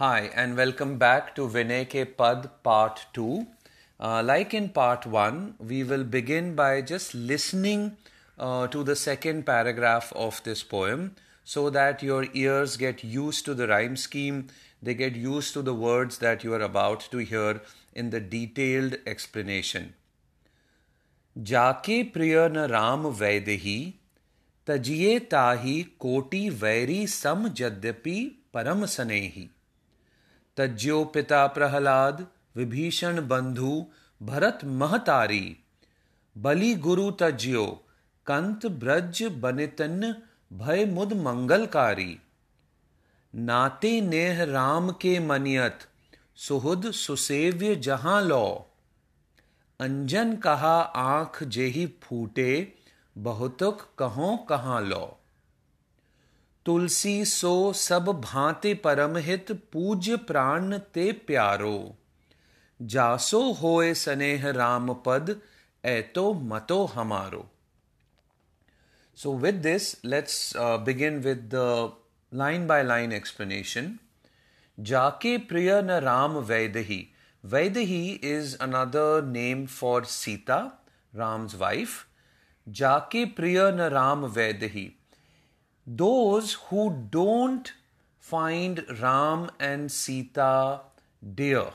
Hi, 0.00 0.30
and 0.34 0.58
welcome 0.58 0.98
back 0.98 1.34
to 1.36 1.48
Vinay 1.48 1.86
Ke 1.88 2.02
Pad 2.18 2.50
Part 2.62 3.06
2. 3.14 3.46
Uh, 3.98 4.22
like 4.22 4.52
in 4.52 4.68
Part 4.68 5.06
1, 5.06 5.54
we 5.58 5.82
will 5.84 6.04
begin 6.04 6.54
by 6.54 6.82
just 6.82 7.14
listening 7.14 7.96
uh, 8.38 8.66
to 8.66 8.84
the 8.84 8.94
second 8.94 9.46
paragraph 9.46 10.12
of 10.14 10.42
this 10.44 10.62
poem 10.62 11.14
so 11.44 11.70
that 11.70 12.02
your 12.02 12.26
ears 12.34 12.76
get 12.76 13.02
used 13.04 13.46
to 13.46 13.54
the 13.54 13.68
rhyme 13.68 13.96
scheme, 13.96 14.48
they 14.82 14.92
get 14.92 15.16
used 15.16 15.54
to 15.54 15.62
the 15.62 15.72
words 15.72 16.18
that 16.18 16.44
you 16.44 16.52
are 16.52 16.60
about 16.60 17.00
to 17.10 17.16
hear 17.16 17.62
in 17.94 18.10
the 18.10 18.20
detailed 18.20 18.98
explanation. 19.06 19.94
जाके 21.38 22.02
प्रिय 22.12 22.48
न 22.52 22.68
राम 22.76 23.06
वैदेही 23.16 23.78
तजिए 24.66 25.18
ताही 25.32 25.82
कोटि 26.00 26.48
vary 26.62 27.06
सम 27.06 27.50
यद्यपि 27.60 28.20
परम 28.54 28.86
स्नेही 28.86 29.50
तज्यो 30.61 31.03
पिता 31.03 31.47
प्रहलाद, 31.47 32.27
विभीषण 32.55 33.27
बंधु, 33.27 33.85
भरत 34.23 34.59
महतारी। 34.65 35.57
बलि 36.37 36.75
गुरु 36.75 37.11
तज्यो 37.11 37.85
कंत 38.27 38.65
ब्रज 38.65 39.23
बनितन, 39.23 40.21
भय 40.53 40.85
मुद 40.85 41.13
मंगलकारी। 41.13 42.19
नाते 43.35 44.01
नेह 44.01 44.43
राम 44.43 44.89
के 44.89 45.19
मनियत, 45.19 45.79
सुहद 46.35 46.91
सुसेव्य 46.91 47.75
जहाँ 47.75 48.21
लो। 48.21 48.71
अंजन 49.79 50.35
कहा 50.35 50.81
आँख 50.81 51.43
जेही 51.43 51.87
फूटे, 52.03 52.73
बहुतुक 53.17 53.87
कहो 53.99 54.37
कहाँ 54.37 54.81
लो। 54.81 55.20
तुलसी 56.65 57.13
सो 57.25 57.51
सब 57.73 58.05
भांति 58.23 58.73
परम 58.83 59.17
हित 59.19 59.51
पूज 59.73 60.09
प्राण 60.27 60.77
ते 60.93 61.11
प्यारो। 61.27 61.77
जासो 62.79 63.41
होए 63.53 63.93
स्नेह 63.93 64.49
राम 64.51 64.93
पद 65.05 65.35
तो 66.15 66.33
मतो 66.33 66.83
हमारो। 66.85 67.45
So 69.17 69.33
with 69.37 69.55
this 69.63 69.93
let's 70.05 70.53
begin 70.57 71.19
with 71.19 71.49
the 71.53 71.91
line 72.31 72.67
by 72.67 72.83
line 72.83 73.11
explanation 73.11 73.91
जाके 74.77 75.37
प्रिय 75.47 75.81
न 75.81 75.99
Ram 76.03 76.37
Vaidehi. 76.47 77.01
Vaidehi 77.43 78.05
is 78.13 78.55
another 78.61 79.23
name 79.25 79.65
for 79.67 80.05
Sita 80.05 80.57
Ram's 81.13 81.55
wife 81.55 82.05
जाके 82.67 83.25
प्रिय 83.35 83.59
न 83.71 83.89
Ram 83.91 84.25
Vaidehi. 84.31 84.89
Those 85.87 86.53
who 86.69 87.07
don't 87.09 87.73
find 88.19 88.85
Ram 89.01 89.49
and 89.59 89.91
Sita 89.91 90.81
dear, 91.35 91.69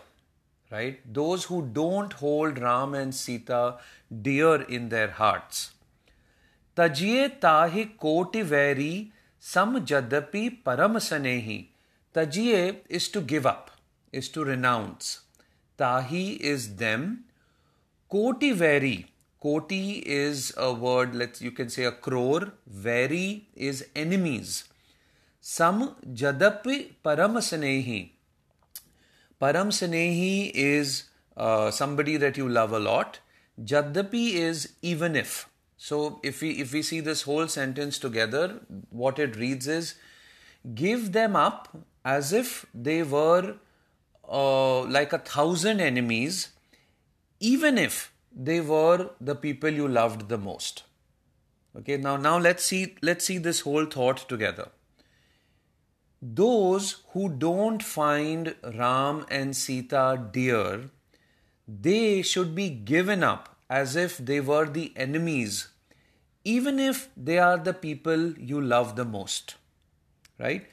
right? 0.70 1.00
Those 1.12 1.44
who 1.44 1.62
don't 1.62 2.12
hold 2.12 2.60
Ram 2.60 2.94
and 2.94 3.12
Sita 3.12 3.78
dear 4.22 4.62
in 4.62 4.90
their 4.90 5.10
hearts. 5.10 5.72
Tajiye 6.76 7.40
tahi 7.40 7.86
koti 7.98 8.42
veri 8.42 9.12
sam 9.40 9.84
jadapi 9.84 10.62
param 10.62 10.96
sanehi. 10.96 11.68
Tajiye 12.14 12.82
is 12.88 13.08
to 13.08 13.20
give 13.20 13.44
up, 13.44 13.72
is 14.12 14.28
to 14.28 14.44
renounce. 14.44 15.22
Tahi 15.76 16.34
is 16.34 16.76
them. 16.76 17.24
Koti 18.08 18.52
veri. 18.52 19.10
Koti 19.46 20.02
is 20.04 20.52
a 20.56 20.72
word, 20.72 21.14
let's 21.14 21.40
you 21.40 21.52
can 21.52 21.68
say 21.68 21.84
a 21.84 21.92
crore. 21.92 22.54
Veri 22.66 23.46
is 23.54 23.84
enemies. 23.94 24.64
Sam 25.40 25.94
jadapi 26.20 26.94
param 27.04 27.36
sanehi. 27.48 28.10
Param 29.40 29.68
sanehi 29.76 30.50
is 30.52 31.04
uh, 31.36 31.70
somebody 31.70 32.16
that 32.16 32.36
you 32.36 32.48
love 32.48 32.72
a 32.72 32.80
lot. 32.80 33.20
Jadapi 33.62 34.32
is 34.32 34.72
even 34.82 35.14
if. 35.14 35.48
So 35.76 36.18
if 36.24 36.40
we 36.40 36.50
if 36.64 36.72
we 36.72 36.82
see 36.82 36.98
this 36.98 37.22
whole 37.22 37.46
sentence 37.46 38.00
together, 38.00 38.58
what 38.90 39.20
it 39.20 39.36
reads 39.36 39.68
is 39.68 39.94
give 40.74 41.12
them 41.12 41.36
up 41.36 41.68
as 42.16 42.32
if 42.32 42.66
they 42.74 43.04
were 43.04 43.54
uh, 44.28 44.80
like 44.98 45.12
a 45.12 45.18
thousand 45.18 45.80
enemies, 45.92 46.48
even 47.38 47.78
if 47.78 48.12
they 48.36 48.60
were 48.60 49.10
the 49.20 49.34
people 49.34 49.70
you 49.70 49.88
loved 49.88 50.28
the 50.28 50.36
most. 50.36 50.82
Okay, 51.78 51.96
now 51.96 52.16
now 52.16 52.38
let's 52.38 52.64
see 52.64 52.94
let's 53.02 53.24
see 53.24 53.38
this 53.38 53.60
whole 53.60 53.86
thought 53.86 54.28
together. 54.28 54.68
Those 56.20 56.96
who 57.12 57.28
don't 57.28 57.82
find 57.82 58.54
Ram 58.62 59.26
and 59.30 59.56
Sita 59.56 60.28
dear, 60.32 60.90
they 61.66 62.22
should 62.22 62.54
be 62.54 62.68
given 62.70 63.22
up 63.22 63.56
as 63.68 63.96
if 63.96 64.16
they 64.18 64.40
were 64.40 64.66
the 64.66 64.92
enemies, 64.96 65.68
even 66.44 66.78
if 66.78 67.08
they 67.16 67.38
are 67.38 67.58
the 67.58 67.74
people 67.74 68.32
you 68.38 68.60
love 68.60 68.96
the 68.96 69.04
most. 69.04 69.56
Right? 70.38 70.66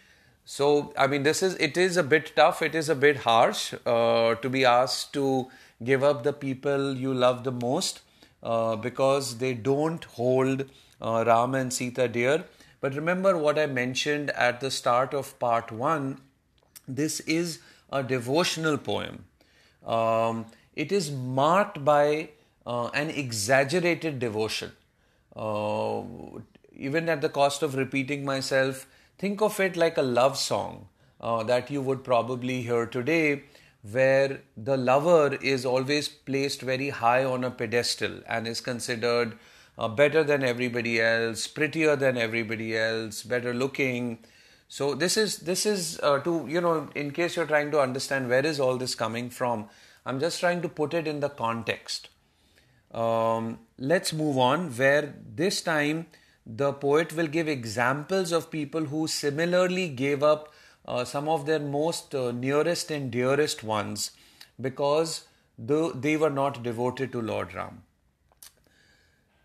So, 0.45 0.94
I 0.97 1.07
mean, 1.07 1.24
this 1.24 1.41
is 1.41 1.56
it 1.56 1.78
is 1.78 1.95
a 1.97 2.03
bit 2.03 2.34
tough. 2.35 2.62
It 2.62 2.75
is 2.75 2.90
a 2.90 2.95
bit 2.95 3.18
harsh 3.18 3.74
uh, 3.85 4.35
to 4.35 4.50
be 4.50 4.66
asked 4.66 5.13
to 5.13 5.50
give 5.83 6.03
up 6.03 6.23
the 6.23 6.33
people 6.33 6.95
you 6.95 7.13
love 7.13 7.44
the 7.44 7.51
most 7.51 8.01
uh, 8.41 8.75
because 8.75 9.38
they 9.38 9.53
don't 9.53 10.03
hold 10.03 10.66
uh, 11.01 11.23
Ram 11.25 11.55
and 11.55 11.73
Sita 11.73 12.07
dear. 12.07 12.45
But 12.81 12.95
remember 12.95 13.38
what 13.38 13.57
I 13.57 13.66
mentioned 13.66 14.29
at 14.31 14.59
the 14.59 14.71
start 14.71 15.13
of 15.13 15.38
part 15.39 15.71
one. 15.71 16.21
This 16.88 17.19
is 17.21 17.59
a 17.91 18.03
devotional 18.03 18.77
poem. 18.77 19.25
Um, 19.85 20.47
it 20.75 20.91
is 20.91 21.11
marked 21.11 21.83
by 21.85 22.29
uh, 22.65 22.88
an 22.88 23.09
exaggerated 23.09 24.19
devotion. 24.19 24.71
Uh, 25.35 26.01
even 26.75 27.07
at 27.07 27.21
the 27.21 27.29
cost 27.29 27.63
of 27.63 27.75
repeating 27.75 28.25
myself, 28.25 28.85
Think 29.23 29.41
of 29.41 29.59
it 29.59 29.77
like 29.77 29.97
a 29.97 30.01
love 30.01 30.38
song 30.38 30.88
uh, 31.21 31.44
that 31.44 31.71
you 31.71 31.81
would 31.81 32.03
probably 32.03 32.61
hear 32.61 32.85
today, 32.85 33.44
where 33.91 34.41
the 34.55 34.77
lover 34.77 35.35
is 35.41 35.66
always 35.66 36.07
placed 36.07 36.61
very 36.61 36.89
high 36.89 37.23
on 37.25 37.44
a 37.44 37.51
pedestal 37.51 38.21
and 38.27 38.47
is 38.47 38.61
considered 38.61 39.38
uh, 39.77 39.88
better 39.88 40.23
than 40.23 40.44
everybody 40.44 41.01
else, 41.01 41.47
prettier 41.47 41.95
than 41.95 42.17
everybody 42.17 42.77
else, 42.77 43.23
better 43.23 43.53
looking. 43.53 44.19
So 44.67 44.95
this 44.95 45.17
is 45.17 45.39
this 45.39 45.66
is 45.66 45.99
uh, 46.01 46.19
to 46.19 46.45
you 46.47 46.61
know 46.61 46.89
in 46.95 47.11
case 47.11 47.35
you're 47.35 47.45
trying 47.45 47.71
to 47.71 47.79
understand 47.79 48.29
where 48.29 48.45
is 48.45 48.59
all 48.59 48.77
this 48.77 48.95
coming 48.95 49.29
from. 49.29 49.67
I'm 50.05 50.19
just 50.19 50.39
trying 50.39 50.61
to 50.61 50.69
put 50.69 50.94
it 50.94 51.07
in 51.07 51.19
the 51.19 51.29
context. 51.29 52.09
Um, 52.94 53.59
let's 53.77 54.13
move 54.13 54.38
on. 54.38 54.69
Where 54.71 55.13
this 55.35 55.61
time 55.61 56.07
the 56.45 56.73
poet 56.73 57.13
will 57.13 57.27
give 57.27 57.47
examples 57.47 58.31
of 58.31 58.51
people 58.51 58.85
who 58.85 59.07
similarly 59.07 59.89
gave 59.89 60.23
up 60.23 60.53
uh, 60.85 61.05
some 61.05 61.29
of 61.29 61.45
their 61.45 61.59
most 61.59 62.13
uh, 62.13 62.31
nearest 62.31 62.91
and 62.91 63.11
dearest 63.11 63.63
ones 63.63 64.11
because 64.59 65.25
the, 65.57 65.91
they 65.94 66.17
were 66.17 66.29
not 66.29 66.63
devoted 66.63 67.11
to 67.11 67.21
Lord 67.21 67.53
Ram. 67.53 67.83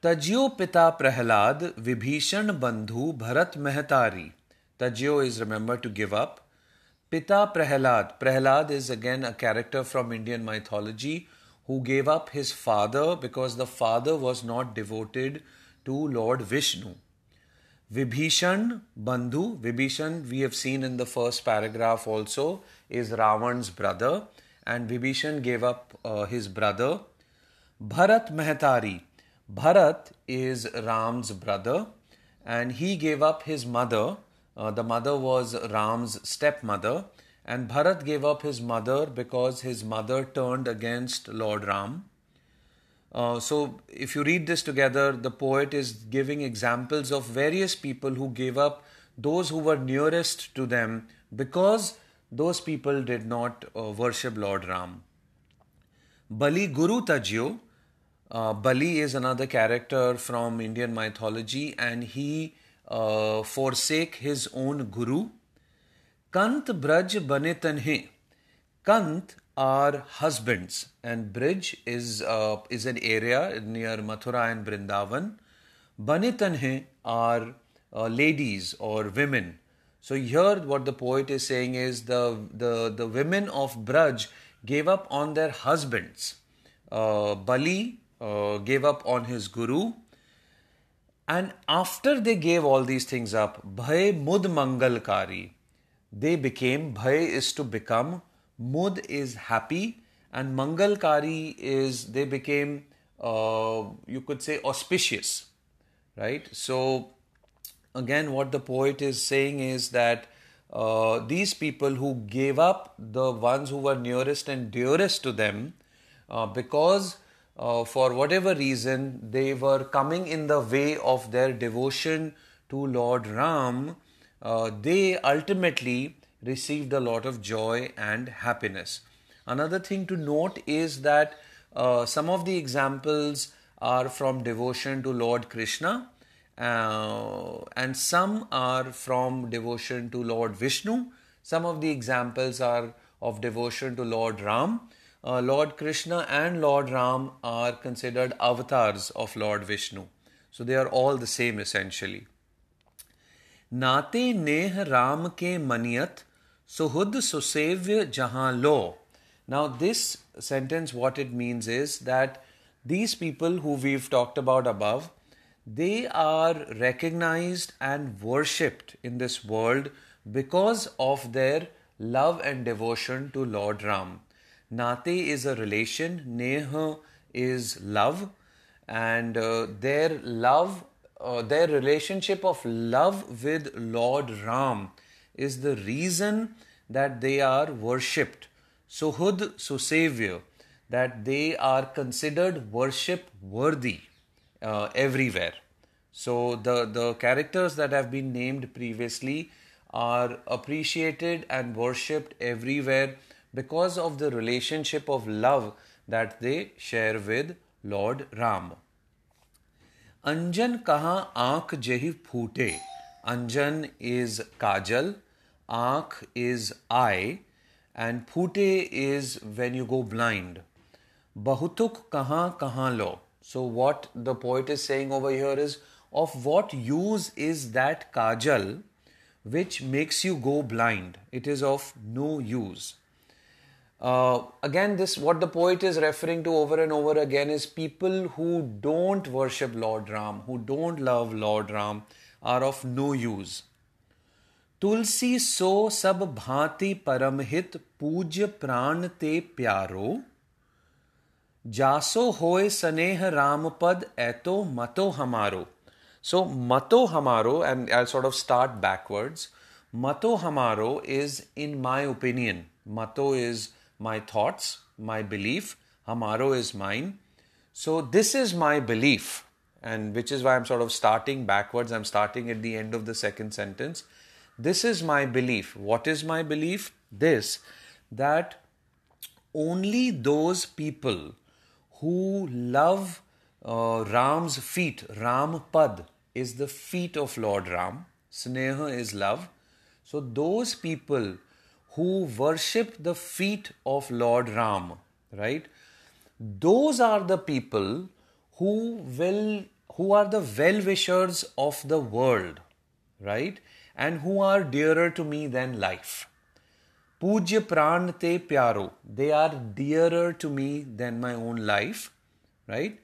Tajyo 0.03 0.57
Pita 0.57 0.97
Prahlad 0.99 1.75
Vibhishan 1.75 2.59
Bandhu 2.59 3.17
Bharat 3.17 3.57
Mehtari. 3.57 4.33
Tajyo 4.79 5.25
is 5.27 5.41
remembered 5.41 5.83
to 5.83 5.89
give 5.89 6.15
up. 6.15 6.47
Pita 7.11 7.51
Prahlad. 7.55 8.21
Prahlad 8.21 8.71
is 8.71 8.91
again 8.91 9.25
a 9.25 9.33
character 9.33 9.83
from 9.83 10.13
Indian 10.13 10.45
mythology 10.45 11.27
who 11.67 11.81
gave 11.81 12.07
up 12.07 12.31
his 12.31 12.53
father 12.53 13.17
because 13.17 13.57
the 13.57 13.67
father 13.67 14.17
was 14.17 14.45
not 14.45 14.75
devoted 14.75 15.43
to 15.85 15.95
Lord 15.95 16.43
Vishnu. 16.43 16.95
Vibhishan 17.93 18.83
Bandhu, 19.03 19.59
Vibhishan 19.59 20.29
we 20.29 20.41
have 20.41 20.55
seen 20.55 20.83
in 20.83 20.99
the 20.99 21.07
first 21.07 21.43
paragraph 21.43 22.07
also 22.07 22.61
is 22.91 23.13
Ravan's 23.13 23.71
brother 23.71 24.25
and 24.67 24.91
Vibhishan 24.91 25.43
gave 25.43 25.65
up 25.65 25.99
uh, 26.05 26.27
his 26.27 26.49
brother. 26.49 27.01
Bharat 27.83 28.31
Mehtari, 28.31 29.01
Bharat 29.51 30.11
is 30.27 30.69
Ram's 30.75 31.33
brother 31.33 31.87
and 32.45 32.73
he 32.73 32.95
gave 32.97 33.23
up 33.23 33.45
his 33.45 33.65
mother. 33.65 34.19
Uh, 34.55 34.71
the 34.71 34.85
mother 34.85 35.17
was 35.17 35.57
Ram's 35.71 36.29
stepmother 36.29 37.07
and 37.47 37.71
Bharat 37.71 38.05
gave 38.05 38.23
up 38.23 38.43
his 38.43 38.61
mother 38.61 39.07
because 39.07 39.63
his 39.63 39.83
mother 39.83 40.27
turned 40.27 40.69
against 40.69 41.29
Lord 41.29 41.65
Ram. 41.65 42.05
Uh, 43.13 43.41
so, 43.41 43.81
if 43.89 44.15
you 44.15 44.23
read 44.23 44.47
this 44.47 44.63
together, 44.63 45.13
the 45.13 45.31
poet 45.31 45.73
is 45.73 45.93
giving 45.93 46.43
examples 46.43 47.11
of 47.11 47.25
various 47.25 47.75
people 47.75 48.15
who 48.15 48.29
gave 48.31 48.59
up 48.59 48.85
those 49.17 49.49
who 49.49 49.59
were 49.59 49.77
nearest 49.77 50.55
to 50.55 50.67
them 50.67 51.09
because 51.35 51.97
those 52.31 52.61
people 52.61 53.03
did 53.03 53.27
not 53.27 53.65
uh, 53.75 53.91
worship 53.91 54.37
Lord 54.37 54.67
Ram. 54.67 55.03
Bali 56.31 56.67
Guru 56.67 57.01
Tajyo. 57.01 57.59
Uh, 58.31 58.53
Bali 58.53 59.01
is 59.01 59.15
another 59.15 59.47
character 59.47 60.15
from 60.17 60.61
Indian 60.61 60.95
mythology 60.95 61.75
and 61.79 62.05
he 62.05 62.55
uh, 62.87 63.43
forsake 63.43 64.17
his 64.17 64.49
own 64.53 64.85
guru. 64.85 65.31
Kant 66.31 66.67
Braj 66.67 67.27
Banitanhe. 67.27 68.09
Kant 68.85 69.35
are 69.59 70.05
husbands, 70.09 70.87
and 71.03 71.33
Brij 71.33 71.75
is, 71.85 72.23
uh, 72.23 72.59
is 72.71 72.87
an 72.87 72.99
area 72.99 73.61
near 73.61 73.97
Mathura 73.97 74.53
and 74.53 74.65
Brindavan. 74.65 75.33
Banitanhe 76.01 76.85
are 77.05 77.55
uh, 77.93 78.07
ladies 78.07 78.75
or 78.79 79.09
women. 79.09 79.59
So 80.01 80.15
here 80.15 80.61
what 80.61 80.85
the 80.85 80.93
poet 80.93 81.29
is 81.29 81.45
saying 81.45 81.75
is 81.75 82.05
the, 82.05 82.39
the, 82.53 82.95
the 82.97 83.09
women 83.09 83.49
of 83.49 83.79
Braj 83.79 84.29
gave 84.65 84.87
up 84.87 85.09
on 85.11 85.35
their 85.35 85.51
husbands. 85.51 86.37
Uh, 86.93 87.35
Bali 87.35 87.99
uh, 88.21 88.59
gave 88.59 88.85
up 88.85 89.03
on 89.05 89.25
his 89.25 89.49
guru. 89.49 89.93
And 91.27 91.53
after 91.69 92.21
they 92.21 92.37
gave 92.37 92.65
all 92.65 92.85
these 92.85 93.05
things 93.05 93.35
up, 93.35 93.67
Bhay 93.77 94.13
Mud 94.17 94.45
Mangalkari, 94.45 95.51
they 96.13 96.37
became, 96.37 96.95
Bhay 96.95 97.27
is 97.27 97.53
to 97.55 97.65
become, 97.65 98.23
Mud 98.59 99.01
is 99.09 99.35
happy, 99.35 100.01
and 100.33 100.57
Mangalkari 100.57 101.57
is, 101.59 102.13
they 102.13 102.25
became, 102.25 102.85
uh, 103.21 103.85
you 104.07 104.21
could 104.21 104.43
say, 104.43 104.61
auspicious, 104.65 105.47
right? 106.17 106.49
So, 106.53 107.11
again, 107.95 108.33
what 108.33 108.53
the 108.53 108.61
poet 108.61 109.01
is 109.01 109.23
saying 109.23 109.61
is 109.61 109.91
that 109.91 110.27
uh, 110.73 111.21
these 111.21 111.55
people 111.55 111.95
who 111.95 112.15
gave 112.27 112.59
up 112.59 112.95
the 112.99 113.31
ones 113.31 113.71
who 113.71 113.79
were 113.79 113.95
nearest 113.95 114.49
and 114.49 114.71
dearest 114.71 115.23
to 115.23 115.33
them 115.33 115.75
uh, 116.29 116.47
because 116.47 117.17
uh, 117.59 117.85
for 117.85 118.13
whatever 118.13 118.55
reason 118.55 119.31
they 119.31 119.55
were 119.55 119.85
coming 119.85 120.27
in 120.27 120.47
the 120.47 120.61
way 120.61 120.97
of 120.99 121.31
their 121.31 121.53
devotion 121.53 122.35
to 122.69 122.87
Lord 122.87 123.27
Ram, 123.27 123.97
uh, 124.43 124.71
they 124.81 125.19
ultimately 125.19 126.18
received 126.42 126.94
a 126.94 127.00
lot 127.00 127.26
of 127.26 127.42
joy 127.42 127.92
and 127.98 128.30
happiness. 128.30 129.02
Another 129.46 129.80
thing 129.80 130.06
to 130.08 130.18
note 130.18 130.60
is 130.66 131.02
that 131.02 131.36
uh, 131.76 132.06
some 132.06 132.30
of 132.30 132.46
the 132.46 132.58
examples 132.58 133.54
are 133.80 134.08
from 134.10 134.44
devotion 134.44 135.04
to 135.04 135.12
Lord 135.12 135.50
Krishna 135.50 136.10
uh, 136.58 137.58
and 137.76 137.98
some 137.98 138.48
are 138.52 138.86
from 138.86 139.50
devotion 139.50 140.10
to 140.12 140.24
Lord 140.24 140.56
Vishnu. 140.56 141.06
Some 141.42 141.66
of 141.66 141.82
the 141.82 141.90
examples 141.90 142.62
are 142.62 142.94
of 143.22 143.42
devotion 143.42 143.96
to 143.96 144.04
Lord 144.04 144.40
Ram. 144.40 144.82
Uh, 145.24 145.42
Lord 145.42 145.78
Krishna 145.78 146.28
and 146.30 146.62
Lord 146.62 146.90
Ram 146.90 147.32
are 147.44 147.72
considered 147.72 148.34
avatars 148.40 149.10
of 149.12 149.36
Lord 149.36 149.64
Vishnu. 149.64 150.06
So 150.52 150.64
they 150.64 150.76
are 150.76 150.88
all 150.88 151.18
the 151.18 151.28
same 151.28 151.60
essentially. 151.60 152.28
नाते 153.74 154.22
नेह 154.34 154.82
राम 154.88 155.28
के 155.38 155.58
मनियत 155.58 156.24
Suhud 156.69 157.15
susev 157.27 158.11
jahan 158.13 158.61
lo. 158.63 158.97
Now, 159.47 159.69
this 159.69 160.19
sentence, 160.39 160.93
what 160.93 161.19
it 161.19 161.33
means 161.33 161.67
is 161.67 162.01
that 162.01 162.45
these 162.85 163.15
people 163.15 163.61
who 163.61 163.73
we've 163.77 164.11
talked 164.11 164.37
about 164.37 164.67
above, 164.67 165.11
they 165.67 166.07
are 166.09 166.67
recognized 166.79 167.73
and 167.81 168.21
worshipped 168.21 168.97
in 169.03 169.17
this 169.17 169.43
world 169.43 169.91
because 170.31 170.89
of 170.99 171.33
their 171.33 171.69
love 171.99 172.43
and 172.45 172.67
devotion 172.67 173.31
to 173.33 173.47
Lord 173.47 173.83
Ram. 173.83 174.21
Nate 174.71 175.07
is 175.07 175.47
a 175.47 175.55
relation, 175.55 176.23
Neh 176.27 176.67
is 177.33 177.81
love, 177.81 178.29
and 178.87 179.39
uh, 179.39 179.67
their 179.81 180.21
love, 180.23 180.85
uh, 181.19 181.41
their 181.41 181.67
relationship 181.67 182.45
of 182.45 182.63
love 182.67 183.43
with 183.43 183.73
Lord 183.75 184.31
Ram 184.31 184.91
is 185.39 185.61
the 185.61 185.77
reason 185.77 186.55
that 186.91 187.21
they 187.21 187.41
are 187.41 187.73
worshipped. 187.73 188.49
Suhud, 188.91 189.59
Susavior, 189.61 190.41
that 190.91 191.25
they 191.25 191.57
are 191.57 191.85
considered 191.87 192.73
worship 192.73 193.31
worthy 193.43 194.01
uh, 194.63 194.89
everywhere. 194.95 195.55
So 196.13 196.57
the, 196.57 196.85
the 196.87 197.15
characters 197.15 197.77
that 197.77 197.93
have 197.93 198.11
been 198.11 198.33
named 198.33 198.75
previously 198.75 199.51
are 199.91 200.39
appreciated 200.47 201.47
and 201.49 201.77
worshipped 201.77 202.35
everywhere 202.41 203.17
because 203.55 203.97
of 203.99 204.19
the 204.19 204.31
relationship 204.31 205.09
of 205.09 205.29
love 205.29 205.75
that 206.07 206.41
they 206.41 206.73
share 206.77 207.19
with 207.19 207.57
Lord 207.85 208.27
Ram. 208.37 208.73
Anjan 210.27 210.83
kaha 210.83 211.29
aankh 211.37 211.81
jehi 211.89 212.15
phoote. 212.15 212.81
Anjan 213.27 213.91
is 214.01 214.43
kajal, 214.59 215.15
aankh 215.69 216.25
is 216.35 216.75
eye, 216.91 217.41
and 217.95 218.29
phoote 218.29 218.57
is 218.57 219.41
when 219.43 219.75
you 219.75 219.85
go 219.85 220.03
blind. 220.03 220.61
Bahutuk 221.37 222.03
kaha 222.11 222.59
kaha 222.59 222.97
lo. 222.97 223.21
So 223.43 223.63
what 223.63 224.09
the 224.15 224.35
poet 224.35 224.69
is 224.71 224.83
saying 224.83 225.13
over 225.13 225.31
here 225.31 225.59
is 225.59 225.79
of 226.13 226.45
what 226.45 226.73
use 226.73 227.33
is 227.37 227.73
that 227.73 228.13
kajal 228.13 228.83
which 229.43 229.83
makes 229.83 230.25
you 230.25 230.37
go 230.37 230.63
blind? 230.63 231.19
It 231.33 231.47
is 231.47 231.63
of 231.63 231.93
no 232.05 232.39
use. 232.39 232.95
Uh, 234.01 234.43
again, 234.63 234.97
this 234.97 235.19
what 235.19 235.41
the 235.41 235.49
poet 235.49 235.83
is 235.83 235.99
referring 235.99 236.45
to 236.45 236.55
over 236.55 236.81
and 236.81 236.93
over 236.93 237.19
again 237.19 237.51
is 237.51 237.67
people 237.67 238.29
who 238.29 238.63
don't 238.81 239.27
worship 239.29 239.73
Lord 239.75 240.09
Ram, 240.09 240.43
who 240.47 240.59
don't 240.59 241.01
love 241.01 241.35
Lord 241.35 241.71
Ram, 241.71 242.03
are 242.43 242.63
of 242.63 242.85
no 242.85 243.13
use. 243.13 243.63
तुलसी 244.82 245.38
सो 245.40 245.90
सब 245.90 246.20
भांति 246.36 246.94
परमहित 246.94 247.78
पूज्य 248.00 248.46
प्राण 248.46 249.08
ते 249.08 249.40
प्यारो 249.58 250.18
जासो 251.66 252.30
होए 252.32 252.70
स्नेह 252.70 253.28
राम 253.30 253.70
पद 253.82 254.06
ऐतो 254.20 254.64
मतो 254.64 255.10
हमारो 255.20 255.66
so 256.24 256.46
mato 256.46 257.06
hamaro, 257.08 257.70
and 257.70 257.92
I'll 257.92 258.06
sort 258.06 258.26
of 258.26 258.34
start 258.34 258.80
backwards. 258.80 259.50
Mato 259.92 260.38
hamaro 260.38 261.04
is 261.04 261.48
in 261.56 261.82
my 261.82 262.02
opinion. 262.02 262.68
Mato 262.86 263.34
is 263.34 263.70
my 264.00 264.20
thoughts, 264.22 264.80
my 264.98 265.22
belief. 265.22 265.76
Hamaro 266.08 266.56
is 266.58 266.74
mine. 266.74 267.20
So 267.74 268.02
this 268.02 268.34
is 268.36 268.54
my 268.54 268.80
belief, 268.80 269.46
and 269.82 270.16
which 270.16 270.32
is 270.32 270.44
why 270.44 270.56
I'm 270.56 270.66
sort 270.66 270.82
of 270.82 270.92
starting 270.94 271.46
backwards. 271.46 271.92
I'm 271.92 272.06
starting 272.06 272.50
at 272.50 272.62
the 272.62 272.76
end 272.78 272.96
of 272.96 273.06
the 273.06 273.14
second 273.14 273.54
sentence. 273.54 274.04
This 274.59 274.85
is 274.85 275.03
my 275.03 275.25
belief. 275.25 275.77
What 275.77 276.07
is 276.07 276.25
my 276.25 276.43
belief? 276.43 276.93
This 277.13 277.61
that 278.11 278.61
only 279.55 280.11
those 280.11 280.67
people 280.67 281.35
who 282.01 282.49
love 282.51 283.23
uh, 283.65 284.05
Ram's 284.09 284.59
feet, 284.59 285.05
Ram 285.17 285.63
Pad 285.73 286.05
is 286.35 286.55
the 286.57 286.67
feet 286.67 287.17
of 287.17 287.37
Lord 287.39 287.69
Ram. 287.69 288.07
Sneha 288.33 288.93
is 288.93 289.15
love. 289.15 289.49
So 290.05 290.21
those 290.21 290.75
people 290.75 291.37
who 291.93 292.25
worship 292.25 292.97
the 292.99 293.15
feet 293.15 293.73
of 293.85 294.11
Lord 294.11 294.49
Ram, 294.49 294.93
right? 295.33 295.67
Those 296.41 297.01
are 297.01 297.21
the 297.21 297.39
people 297.39 298.09
who 298.57 298.97
will 299.19 299.65
who 299.95 300.13
are 300.13 300.27
the 300.27 300.41
well-wishers 300.57 301.45
of 301.59 301.83
the 301.89 301.99
world, 301.99 302.61
right? 303.21 303.59
And 303.99 304.21
who 304.21 304.41
are 304.41 304.63
dearer 304.63 305.11
to 305.11 305.25
me 305.25 305.47
than 305.49 305.81
life. 305.81 306.29
Pujya 307.21 307.61
pran 307.61 308.17
te 308.19 308.39
pyaro. 308.39 308.93
They 309.05 309.33
are 309.33 309.55
dearer 309.55 310.33
to 310.35 310.49
me 310.49 310.87
than 311.03 311.21
my 311.21 311.35
own 311.35 311.57
life, 311.57 312.13
right? 312.69 313.01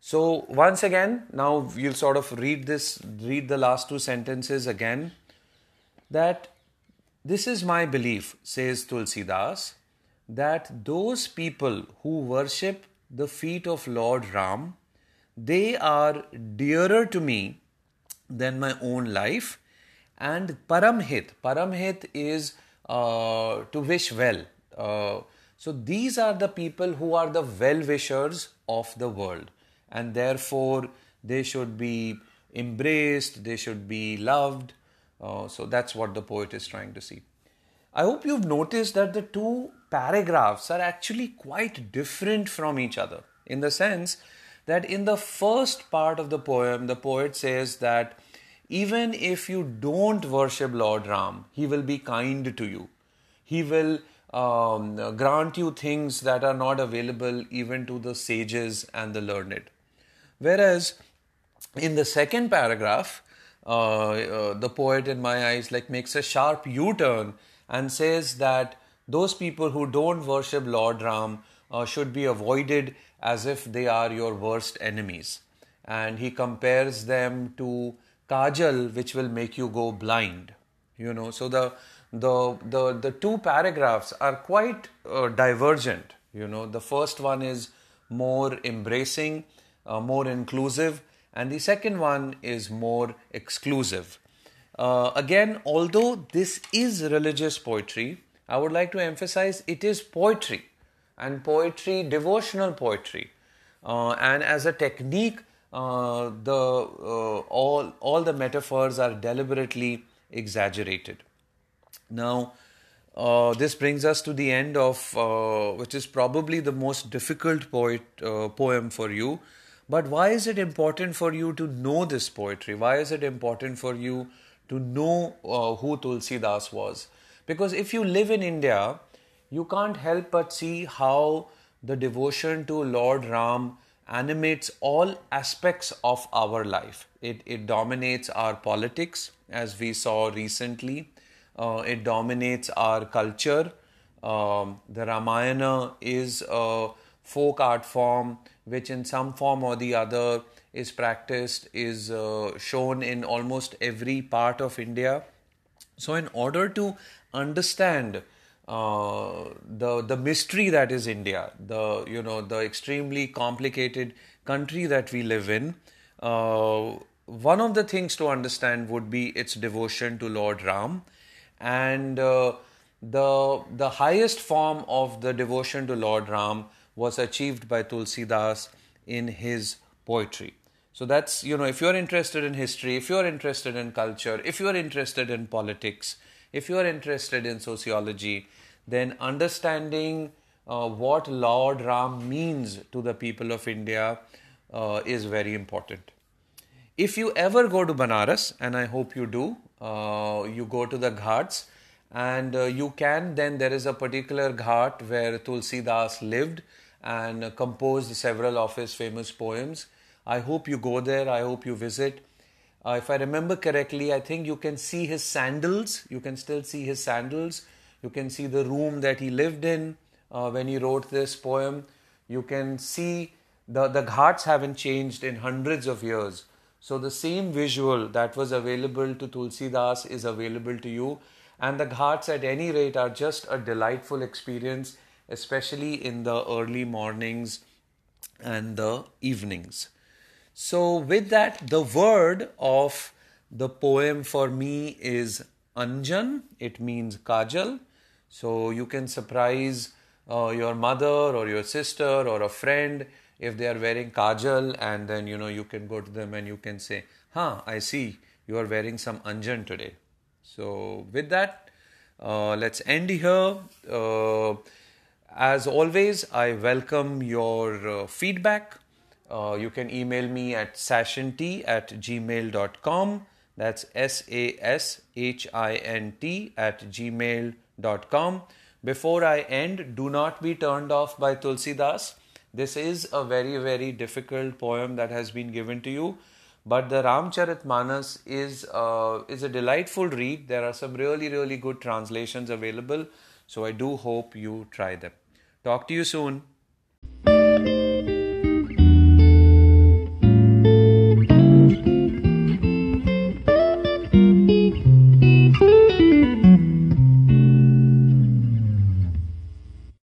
So 0.00 0.46
once 0.48 0.84
again, 0.84 1.24
now 1.32 1.68
you'll 1.76 1.94
sort 1.94 2.16
of 2.16 2.30
read 2.38 2.66
this, 2.66 3.00
read 3.20 3.48
the 3.48 3.58
last 3.58 3.88
two 3.88 3.98
sentences 3.98 4.68
again. 4.68 5.12
That 6.10 6.48
this 7.24 7.46
is 7.46 7.64
my 7.64 7.84
belief, 7.84 8.36
says 8.42 8.84
Tulsidas, 8.84 9.74
that 10.28 10.84
those 10.84 11.26
people 11.26 11.86
who 12.02 12.20
worship 12.20 12.86
the 13.10 13.26
feet 13.28 13.66
of 13.66 13.86
Lord 13.88 14.32
Ram, 14.32 14.76
they 15.36 15.76
are 15.76 16.24
dearer 16.56 17.04
to 17.06 17.20
me 17.20 17.60
than 18.28 18.60
my 18.60 18.76
own 18.80 19.12
life. 19.12 19.58
And 20.20 20.56
Paramhit, 20.68 21.30
Paramhit 21.42 22.04
is 22.12 22.52
uh, 22.88 23.64
to 23.72 23.80
wish 23.80 24.12
well. 24.12 24.44
Uh, 24.76 25.20
so 25.56 25.72
these 25.72 26.18
are 26.18 26.34
the 26.34 26.48
people 26.48 26.92
who 26.92 27.14
are 27.14 27.30
the 27.30 27.42
well 27.42 27.80
wishers 27.80 28.48
of 28.68 28.92
the 28.98 29.08
world 29.08 29.50
and 29.90 30.14
therefore 30.14 30.88
they 31.24 31.42
should 31.42 31.76
be 31.76 32.16
embraced, 32.54 33.44
they 33.44 33.56
should 33.56 33.88
be 33.88 34.16
loved. 34.16 34.74
Uh, 35.20 35.48
so 35.48 35.66
that's 35.66 35.94
what 35.94 36.14
the 36.14 36.22
poet 36.22 36.54
is 36.54 36.66
trying 36.66 36.92
to 36.94 37.00
see. 37.00 37.22
I 37.92 38.02
hope 38.02 38.24
you've 38.24 38.44
noticed 38.44 38.94
that 38.94 39.12
the 39.12 39.22
two 39.22 39.70
paragraphs 39.90 40.70
are 40.70 40.80
actually 40.80 41.28
quite 41.28 41.90
different 41.90 42.48
from 42.48 42.78
each 42.78 42.96
other 42.96 43.24
in 43.46 43.60
the 43.60 43.70
sense 43.70 44.18
that 44.66 44.84
in 44.84 45.04
the 45.04 45.16
first 45.16 45.90
part 45.90 46.20
of 46.20 46.30
the 46.30 46.38
poem, 46.38 46.86
the 46.86 46.96
poet 46.96 47.34
says 47.34 47.76
that 47.78 48.18
even 48.70 49.12
if 49.12 49.48
you 49.50 49.62
don't 49.64 50.24
worship 50.24 50.70
Lord 50.72 51.06
Ram, 51.06 51.44
He 51.50 51.66
will 51.66 51.82
be 51.82 51.98
kind 51.98 52.56
to 52.56 52.64
you. 52.64 52.88
He 53.44 53.64
will 53.64 53.98
um, 54.32 55.16
grant 55.16 55.58
you 55.58 55.72
things 55.72 56.20
that 56.20 56.44
are 56.44 56.54
not 56.54 56.78
available 56.78 57.44
even 57.50 57.84
to 57.86 57.98
the 57.98 58.14
sages 58.14 58.86
and 58.94 59.12
the 59.12 59.20
learned. 59.20 59.64
Whereas 60.38 60.94
in 61.76 61.96
the 61.96 62.04
second 62.04 62.50
paragraph, 62.50 63.22
uh, 63.66 64.10
uh, 64.10 64.54
the 64.54 64.68
poet, 64.68 65.08
in 65.08 65.20
my 65.20 65.48
eyes, 65.48 65.72
like 65.72 65.90
makes 65.90 66.14
a 66.14 66.22
sharp 66.22 66.66
U-turn 66.66 67.34
and 67.68 67.92
says 67.92 68.38
that 68.38 68.76
those 69.08 69.34
people 69.34 69.70
who 69.70 69.86
don't 69.86 70.24
worship 70.26 70.64
Lord 70.64 71.02
Ram 71.02 71.40
uh, 71.70 71.84
should 71.84 72.12
be 72.12 72.24
avoided 72.24 72.94
as 73.20 73.46
if 73.46 73.64
they 73.64 73.88
are 73.88 74.12
your 74.12 74.34
worst 74.34 74.78
enemies. 74.80 75.40
And 75.84 76.20
he 76.20 76.30
compares 76.30 77.06
them 77.06 77.54
to 77.56 77.94
kajal, 78.30 78.94
which 78.94 79.14
will 79.14 79.28
make 79.28 79.58
you 79.58 79.68
go 79.68 79.90
blind. 79.92 80.54
You 80.96 81.14
know, 81.14 81.30
so 81.30 81.48
the 81.48 81.72
the 82.12 82.56
the 82.76 82.82
the 83.08 83.10
two 83.10 83.38
paragraphs 83.38 84.12
are 84.20 84.36
quite 84.36 84.88
uh, 85.08 85.28
divergent. 85.28 86.14
You 86.32 86.48
know, 86.48 86.66
the 86.66 86.80
first 86.80 87.20
one 87.20 87.42
is 87.42 87.68
more 88.08 88.58
embracing, 88.64 89.44
uh, 89.86 90.00
more 90.00 90.26
inclusive, 90.28 91.02
and 91.32 91.50
the 91.50 91.58
second 91.58 91.98
one 91.98 92.34
is 92.42 92.70
more 92.70 93.14
exclusive. 93.32 94.18
Uh, 94.78 95.10
again, 95.14 95.60
although 95.64 96.26
this 96.32 96.60
is 96.72 97.02
religious 97.02 97.58
poetry, 97.58 98.22
I 98.48 98.58
would 98.58 98.72
like 98.72 98.92
to 98.92 98.98
emphasize 98.98 99.62
it 99.66 99.84
is 99.84 100.00
poetry 100.00 100.64
and 101.18 101.44
poetry, 101.44 102.02
devotional 102.02 102.72
poetry. 102.72 103.30
Uh, 103.84 104.12
and 104.12 104.42
as 104.42 104.66
a 104.66 104.72
technique, 104.72 105.40
uh, 105.72 106.30
the 106.42 106.52
uh, 106.52 107.38
all 107.60 107.92
all 108.00 108.22
the 108.22 108.32
metaphors 108.32 108.98
are 108.98 109.14
deliberately 109.14 110.04
exaggerated. 110.30 111.22
Now, 112.10 112.54
uh, 113.16 113.54
this 113.54 113.74
brings 113.74 114.04
us 114.04 114.20
to 114.22 114.32
the 114.32 114.50
end 114.50 114.76
of 114.76 115.16
uh, 115.16 115.72
which 115.72 115.94
is 115.94 116.06
probably 116.06 116.60
the 116.60 116.72
most 116.72 117.10
difficult 117.10 117.70
poet 117.70 118.02
uh, 118.22 118.48
poem 118.48 118.90
for 118.90 119.10
you. 119.10 119.38
But 119.88 120.06
why 120.06 120.28
is 120.28 120.46
it 120.46 120.58
important 120.58 121.16
for 121.16 121.32
you 121.32 121.52
to 121.54 121.66
know 121.66 122.04
this 122.04 122.28
poetry? 122.28 122.74
Why 122.76 122.98
is 122.98 123.10
it 123.10 123.24
important 123.24 123.78
for 123.78 123.94
you 123.94 124.28
to 124.68 124.78
know 124.78 125.34
who 125.80 125.96
Tulsidas 125.96 126.72
was? 126.72 127.08
Because 127.46 127.72
if 127.72 127.92
you 127.92 128.04
live 128.04 128.30
in 128.30 128.40
India, 128.40 129.00
you 129.50 129.64
can't 129.64 129.96
help 129.96 130.30
but 130.30 130.52
see 130.52 130.84
how 130.84 131.48
the 131.82 131.96
devotion 131.96 132.64
to 132.66 132.84
Lord 132.84 133.24
Ram 133.24 133.78
animates 134.10 134.70
all 134.80 135.14
aspects 135.30 135.92
of 136.02 136.26
our 136.32 136.64
life. 136.64 137.06
It, 137.22 137.42
it 137.46 137.66
dominates 137.66 138.28
our 138.30 138.54
politics, 138.54 139.30
as 139.48 139.78
we 139.78 139.92
saw 139.92 140.28
recently. 140.28 141.10
Uh, 141.58 141.82
it 141.86 142.04
dominates 142.04 142.70
our 142.70 143.04
culture. 143.04 143.72
Um, 144.22 144.80
the 144.88 145.06
Ramayana 145.06 145.94
is 146.00 146.42
a 146.50 146.88
folk 147.22 147.60
art 147.60 147.86
form 147.86 148.38
which, 148.64 148.90
in 148.90 149.04
some 149.04 149.32
form 149.34 149.62
or 149.62 149.76
the 149.76 149.94
other, 149.94 150.42
is 150.72 150.90
practiced, 150.92 151.68
is 151.72 152.10
uh, 152.10 152.56
shown 152.58 153.02
in 153.02 153.24
almost 153.24 153.74
every 153.80 154.22
part 154.22 154.60
of 154.60 154.78
India. 154.78 155.22
So, 155.96 156.14
in 156.14 156.28
order 156.32 156.68
to 156.68 156.96
understand 157.32 158.22
uh, 158.68 159.44
the 159.64 160.02
the 160.02 160.16
mystery 160.16 160.68
that 160.70 160.92
is 160.92 161.06
India, 161.06 161.52
the 161.58 162.04
you 162.06 162.22
know 162.22 162.40
the 162.40 162.60
extremely 162.60 163.26
complicated 163.26 164.14
country 164.44 164.86
that 164.86 165.12
we 165.12 165.22
live 165.22 165.48
in. 165.50 165.74
Uh, 166.20 166.96
one 167.26 167.60
of 167.60 167.74
the 167.74 167.84
things 167.84 168.16
to 168.16 168.28
understand 168.28 168.88
would 168.88 169.10
be 169.10 169.28
its 169.30 169.54
devotion 169.54 170.18
to 170.18 170.28
Lord 170.28 170.62
Ram, 170.62 171.02
and 171.58 172.18
uh, 172.18 172.54
the 173.02 173.62
the 173.76 173.90
highest 173.90 174.40
form 174.40 174.84
of 174.88 175.20
the 175.20 175.32
devotion 175.32 175.86
to 175.86 175.96
Lord 175.96 176.28
Ram 176.28 176.66
was 176.94 177.18
achieved 177.18 177.68
by 177.68 177.82
Tulsidas 177.82 178.68
in 179.06 179.28
his 179.28 179.76
poetry. 180.04 180.54
So 180.92 181.06
that's 181.06 181.42
you 181.44 181.56
know 181.56 181.64
if 181.64 181.80
you're 181.80 181.94
interested 181.94 182.44
in 182.44 182.54
history, 182.54 182.96
if 182.96 183.08
you're 183.08 183.26
interested 183.26 183.76
in 183.76 183.92
culture, 183.92 184.40
if 184.44 184.60
you're 184.60 184.76
interested 184.76 185.30
in 185.30 185.46
politics, 185.46 186.16
if 186.52 186.68
you're 186.68 186.86
interested 186.86 187.46
in 187.46 187.60
sociology, 187.60 188.46
then 188.86 189.16
understanding 189.20 190.32
uh, 190.66 190.88
what 190.88 191.28
Lord 191.28 191.80
Ram 191.80 192.28
means 192.28 192.78
to 192.92 193.02
the 193.02 193.14
people 193.14 193.52
of 193.52 193.66
India 193.68 194.18
uh, 194.72 195.00
is 195.04 195.24
very 195.24 195.54
important. 195.54 196.10
If 196.96 197.16
you 197.16 197.32
ever 197.34 197.66
go 197.66 197.84
to 197.84 197.94
Banaras, 197.94 198.52
and 198.60 198.76
I 198.76 198.84
hope 198.84 199.16
you 199.16 199.26
do, 199.26 199.56
uh, 199.80 200.44
you 200.44 200.66
go 200.66 200.86
to 200.86 200.98
the 200.98 201.10
Ghats, 201.10 201.66
and 202.12 202.54
uh, 202.56 202.64
you 202.64 202.92
can 202.96 203.34
then 203.36 203.58
there 203.58 203.72
is 203.72 203.86
a 203.86 203.92
particular 203.92 204.52
Ghat 204.52 205.02
where 205.08 205.38
Tulsidas 205.38 206.20
lived 206.20 206.62
and 207.02 207.54
composed 207.56 208.14
several 208.14 208.58
of 208.58 208.76
his 208.76 208.94
famous 208.94 209.30
poems. 209.30 209.86
I 210.26 210.40
hope 210.40 210.68
you 210.68 210.76
go 210.76 211.00
there. 211.00 211.28
I 211.28 211.40
hope 211.40 211.64
you 211.64 211.74
visit. 211.74 212.20
Uh, 212.84 212.92
if 212.98 213.10
I 213.10 213.16
remember 213.16 213.56
correctly, 213.56 214.12
I 214.12 214.20
think 214.20 214.46
you 214.46 214.56
can 214.56 214.76
see 214.76 215.06
his 215.06 215.22
sandals. 215.22 216.06
You 216.08 216.20
can 216.20 216.36
still 216.36 216.62
see 216.62 216.84
his 216.84 217.02
sandals 217.02 217.62
you 218.02 218.10
can 218.10 218.30
see 218.30 218.46
the 218.46 218.64
room 218.64 219.00
that 219.02 219.20
he 219.20 219.30
lived 219.30 219.64
in 219.64 219.96
uh, 220.30 220.50
when 220.50 220.68
he 220.68 220.78
wrote 220.78 221.10
this 221.10 221.36
poem. 221.36 221.86
You 222.28 222.42
can 222.42 222.78
see 222.78 223.34
the, 223.68 223.88
the 223.88 224.02
ghats 224.02 224.44
haven't 224.44 224.76
changed 224.76 225.22
in 225.22 225.36
hundreds 225.36 225.86
of 225.86 226.02
years. 226.02 226.44
So 226.80 226.96
the 226.96 227.10
same 227.10 227.52
visual 227.52 228.08
that 228.08 228.36
was 228.36 228.52
available 228.52 229.14
to 229.14 229.28
Tulsidas 229.28 230.10
is 230.10 230.24
available 230.24 230.78
to 230.78 230.88
you. 230.88 231.18
And 231.58 231.78
the 231.78 231.84
ghats 231.84 232.28
at 232.30 232.42
any 232.42 232.70
rate 232.70 232.96
are 232.96 233.10
just 233.10 233.46
a 233.50 233.58
delightful 233.58 234.22
experience, 234.22 234.96
especially 235.28 236.02
in 236.02 236.22
the 236.22 236.44
early 236.46 236.86
mornings 236.86 237.60
and 238.42 238.78
the 238.78 239.04
evenings. 239.20 239.90
So, 240.54 240.96
with 240.96 241.28
that, 241.30 241.68
the 241.68 241.80
word 241.82 242.48
of 242.58 243.12
the 243.50 243.68
poem 243.68 244.22
for 244.22 244.48
me 244.48 244.96
is 245.00 245.44
Anjan. 245.76 246.42
It 246.58 246.80
means 246.80 247.16
Kajal. 247.16 247.80
So 248.28 248.70
you 248.70 248.86
can 248.86 249.08
surprise 249.08 249.90
uh, 250.30 250.50
your 250.56 250.74
mother 250.74 251.06
or 251.08 251.48
your 251.48 251.64
sister 251.64 252.04
or 252.28 252.42
a 252.42 252.48
friend 252.48 253.06
if 253.40 253.56
they 253.56 253.66
are 253.66 253.78
wearing 253.78 254.10
kajal, 254.12 254.76
and 254.78 255.08
then 255.08 255.26
you 255.26 255.36
know 255.36 255.48
you 255.48 255.64
can 255.64 255.88
go 255.88 256.00
to 256.00 256.10
them 256.10 256.34
and 256.34 256.46
you 256.46 256.56
can 256.56 256.78
say, 256.78 257.04
"Huh, 257.34 257.62
I 257.66 257.80
see 257.80 258.18
you 258.46 258.56
are 258.58 258.66
wearing 258.66 258.98
some 258.98 259.18
anjan 259.20 259.66
today." 259.66 259.94
So 260.44 261.06
with 261.10 261.28
that, 261.30 261.70
uh, 262.22 262.54
let's 262.54 262.82
end 262.86 263.10
here. 263.10 263.56
Uh, 263.90 264.54
as 265.34 265.66
always, 265.66 266.24
I 266.32 266.52
welcome 266.52 267.22
your 267.22 267.88
uh, 267.88 268.06
feedback. 268.06 268.78
Uh, 269.30 269.56
you 269.60 269.70
can 269.70 269.90
email 269.90 270.28
me 270.28 270.54
at 270.54 270.74
sashint 270.74 271.64
at 271.66 271.88
gmail.com. 271.88 273.26
That's 273.56 273.86
S 273.94 274.24
A 274.30 274.56
S 274.60 275.02
H 275.16 275.46
I 275.52 275.76
N 275.76 276.14
T 276.20 276.52
at 276.56 276.90
gmail.com 276.90 277.60
com. 278.10 278.42
Before 278.82 279.24
I 279.24 279.40
end, 279.40 279.94
do 279.94 280.08
not 280.10 280.42
be 280.42 280.54
turned 280.54 280.90
off 280.90 281.18
by 281.18 281.34
Tulsidas. 281.34 282.14
This 282.52 282.76
is 282.76 283.08
a 283.12 283.24
very, 283.24 283.58
very 283.58 283.92
difficult 283.92 284.58
poem 284.58 284.96
that 284.96 285.10
has 285.10 285.30
been 285.30 285.52
given 285.52 285.80
to 285.82 285.90
you. 285.90 286.18
But 286.66 286.88
the 286.88 287.02
Ramcharitmanas 287.02 288.20
is, 288.26 288.66
uh, 288.72 289.22
is 289.28 289.42
a 289.42 289.48
delightful 289.48 290.08
read. 290.08 290.48
There 290.48 290.64
are 290.64 290.72
some 290.72 290.94
really, 290.94 291.28
really 291.28 291.56
good 291.56 291.80
translations 291.80 292.50
available. 292.50 293.06
So 293.46 293.64
I 293.64 293.72
do 293.72 293.96
hope 293.96 294.36
you 294.36 294.66
try 294.70 294.96
them. 294.96 295.12
Talk 295.64 295.88
to 295.88 295.94
you 295.94 296.04
soon. 296.04 296.42